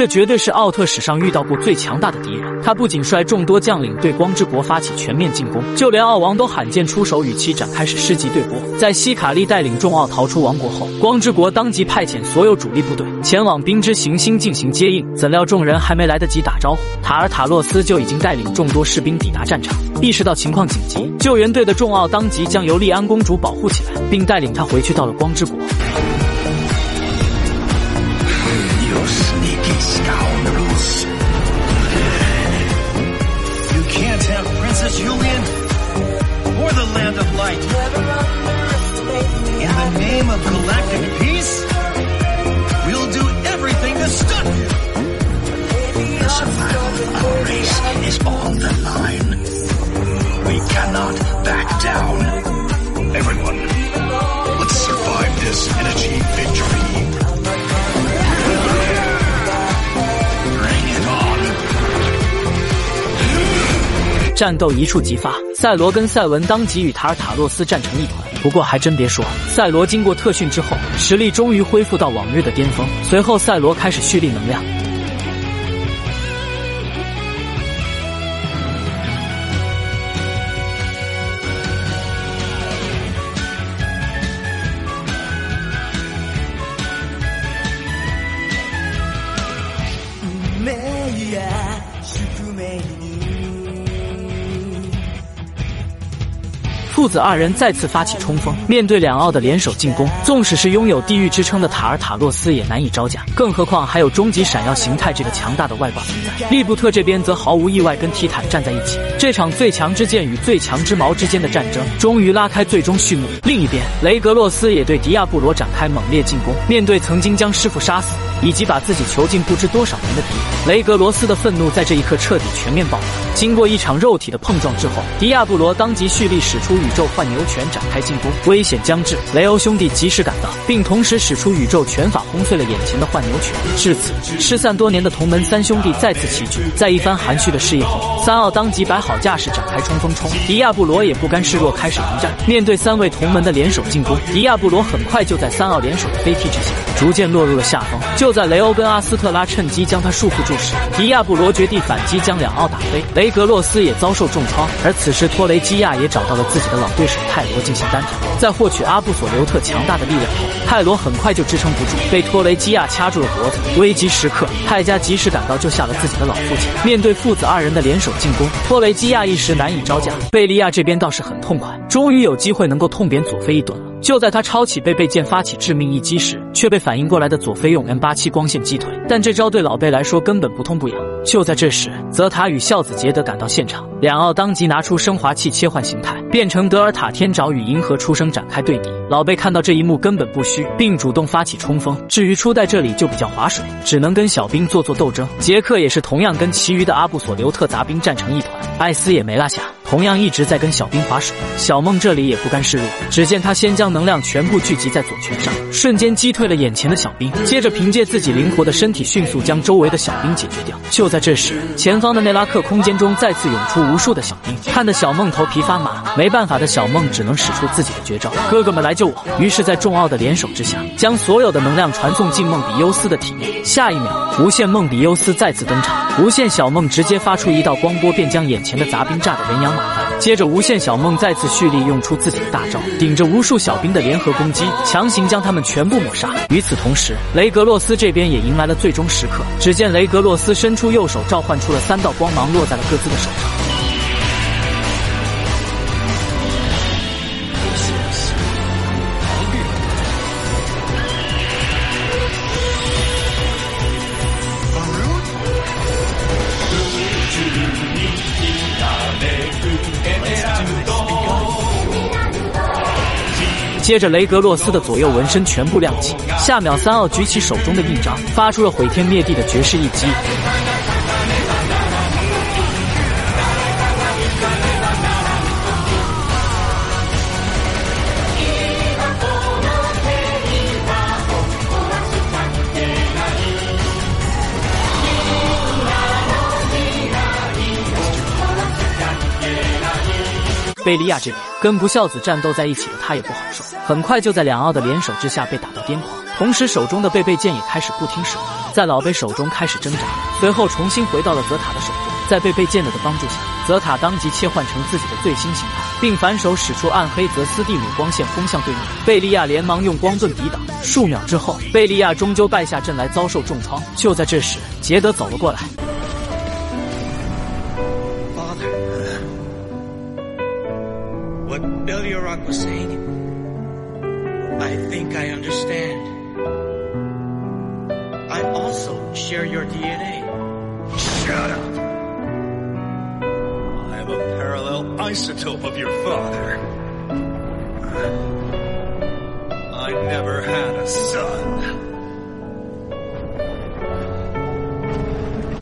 [0.00, 2.62] 这绝对是奥特史上遇到过最强大的敌人。
[2.62, 8.56] 他不仅率众多将领对光之国发起全面进攻，就连奥王都罕见出手与其展开史诗级对搏。
[8.78, 15.06] 在希卡利带领众奥逃出王国后，光之国当即派遣所有主力部队前往冰之行星进行接应。
[15.14, 19.76] 怎料众人还没来得及打招呼，塔尔塔洛斯就已经带领众多士兵抵达战场。
[20.00, 25.58] 意识到情况紧急，救援队的众奥当即将尤利安公主保护起来，并带领她回去到了光之国。
[29.80, 31.04] Scoundrels.
[33.74, 35.42] You can't have Princess Julian
[36.62, 37.62] or the Land of Light.
[39.64, 41.54] In the name of galactic peace,
[42.86, 44.68] we'll do everything to stop you.
[46.18, 46.86] The survival
[47.16, 48.79] of our race is all that
[64.40, 68.16] 战斗一触即发，赛罗跟赛文当即与塔尔塔洛斯战成一团。
[68.42, 72.86] 不过还真别说，赛罗经过特训之后，实力终于恢复到往日的巅峰。
[73.04, 74.64] 随后，赛罗开始蓄力能量。
[97.00, 106.46] 父子二人再次发起冲锋，面对两奥的联手进攻，纵使是拥有地狱之称的塔尔塔洛斯也难以招架，更何况还有终极闪耀形态这个强大的外挂存在。
[106.50, 113.26] 利布特这边则毫无意外跟提坦站在一起，这场最强之剑与最强之矛之间的战争终于拉开最终序幕。
[113.44, 120.28] 另一边，雷格洛斯也对迪亚布罗展开猛烈进攻，面对曾经将师傅杀死以及把自己囚禁不知多少年的敌
[120.68, 123.06] 人，雷格罗斯的愤怒在这一刻彻底全面爆发。
[123.34, 133.54] 经过一场肉体的碰撞之后，迪亚布罗当即蓄力使出宇宇宙幻牛拳展开进攻，危险将至，雷欧兄弟及时赶到，并同时使出宇宙拳法轰碎了眼前的幻牛拳。
[133.76, 140.28] 至此，失散多年的同门三兄弟再次齐聚，在一番含蓄的示意后，三奥当即摆好架势展开冲锋冲。
[140.48, 142.32] 迪亚布罗也不甘示弱，开始迎战。
[142.48, 147.98] 面对三位同门的联手进攻，迪亚布罗很快就在三奥联手的飞踢之下，逐渐落入了下风。
[148.16, 153.02] 就在雷欧跟阿斯特拉趁机将他束缚住时，迪亚布罗绝地反击，将两奥打飞。
[153.14, 158.10] 雷格洛斯也遭受重创，而此时托雷基亚也找到了自己的老对手泰罗进行单挑。
[158.38, 163.58] 在获取阿布索留特强大的力量后，泰罗很快就支撑不住，被托雷基亚掐住了脖子。
[163.80, 166.68] 危急时刻，泰加及时赶到，救下了自己的老父亲。
[166.84, 170.12] 面对父子二人的联手进攻，托雷基亚一时难以招架。
[170.30, 173.89] 贝利亚这边倒是很痛快，终于有机会能够痛扁佐菲一顿了。
[174.00, 178.90] 就在他抄起贝贝剑发起致命一击时，却被反应过来的佐菲用 M 八七光线击退。
[179.08, 180.98] 但这招对老贝来说根本不痛不痒。
[181.24, 188.90] 就在这时，泽塔与孝子杰德赶到现场，两奥当即拿出升华器切换形态，变成德尔塔天爪与银河出生展开对敌。
[189.10, 191.96] 老贝看到这一幕根本不虚，并主动发起冲锋。
[192.08, 195.28] 至于初代这里就比较划水，只能跟小兵做做斗争。
[195.38, 199.60] 杰克也是同样跟其余的阿布索留特杂兵战成一团，艾斯也没落下。
[199.90, 202.86] 同样一直在跟小兵划水，小梦这里也不甘示弱。
[203.10, 210.78] 只见他先将能量全部聚集在左拳上，瞬间击退了眼前的小兵，接着凭借自己灵活的身体，迅速将周围的小兵解决掉。
[210.90, 216.04] 就在这时，前方的内拉克空间中再次涌出无数的小兵，看得小梦头皮发麻。
[216.16, 223.60] 没办法的小梦只能使出自己的绝招：“哥哥们来救我！”于是，在众奥的联手之下，将所有的能量传送进梦比优斯的体内。
[223.64, 230.20] 下一秒，无限梦比优斯再次登场，无限小梦直接发出一道光波，便将眼前的杂兵炸得人仰马翻。
[230.20, 236.28] 接着，无限小梦再次蓄力，用出自己的大招，顶着无数小兵的联合攻击，强行将他们全部抹杀。
[236.50, 239.42] 与此同时，雷格洛斯这边也迎来了最终时刻。
[239.58, 243.59] 只见雷格洛斯伸出右手，召唤出了三道光芒，落在了各自的手上。
[263.90, 266.14] 接着，雷格洛斯的左右纹身全部亮起。
[266.38, 270.06] 下秒，三奥举起手中的印章，发出了毁天灭地的绝世一击。
[290.84, 296.12] 贝利亚这边跟不孝子战斗在一起的他也不好受，很快就在两奥的联手之下被打到癫狂。
[296.38, 300.00] 同时手中的贝贝剑也开始不听使唤，在老贝手中开始挣扎，
[300.40, 301.96] 随后重新回到了泽塔的手中。
[302.28, 303.34] 在贝贝剑的的帮助下，
[303.66, 308.82] 泽塔当即切换成自己的最新形态，并反手使出暗黑泽斯蒂姆光线轰向对面。
[309.04, 313.82] 贝利亚连忙用光盾抵挡，数秒之后，贝利亚终究败下阵来，遭受重创。
[313.96, 315.58] 就在这时，杰德走了过来。
[321.90, 322.92] Beliarac was saying,
[324.62, 326.00] I think I understand.
[328.30, 330.22] I also share your DNA.
[331.26, 331.78] Shut up.
[333.90, 336.58] I am a parallel isotope of your father.
[339.74, 341.89] I never had a son.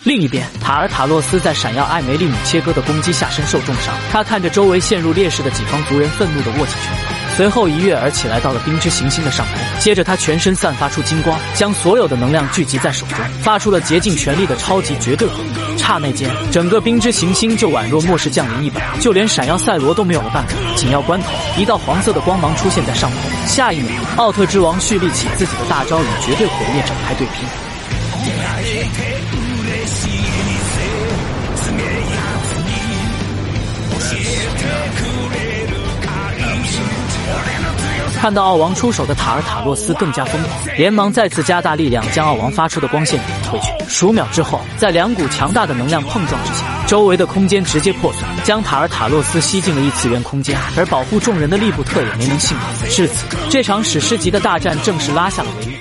[0.05, 7.15] 另一边，塔尔塔洛斯在闪耀艾梅利姆切割的攻击下身受重伤，他看着周围陷入劣势的己方族人，愤怒地握起拳头。
[7.37, 9.55] 随后一跃而起，来到了冰之行星的上空。
[9.81, 15.50] 接着，他全身散发出金光，将所有的能量聚集在手中，发出了竭尽全力的超级绝对火力。
[15.77, 20.55] 刹那间，整个冰之行星就宛若末世降临一般，就连闪耀赛罗都没有了办法。
[20.75, 23.21] 紧要关头，一道黄色的光芒出现在上空。
[23.47, 29.48] 下一秒，奥特之王蓄力起自己的大招，与绝对火焰展开对拼。
[38.19, 43.70] 看到奥王出手的塔尔塔洛斯更加疯狂，连忙再次加大力量，将奥王发出的光线顶了回去。
[43.88, 50.59] 数秒之后，在两股强大的能量碰撞之下，周围的空间直接破碎，将塔尔塔洛斯吸进了异次元空间。
[50.76, 52.91] 而保护众人的利布特也没能幸免。
[52.91, 55.78] 至此，这场史诗级的大战正式拉下了帷幕。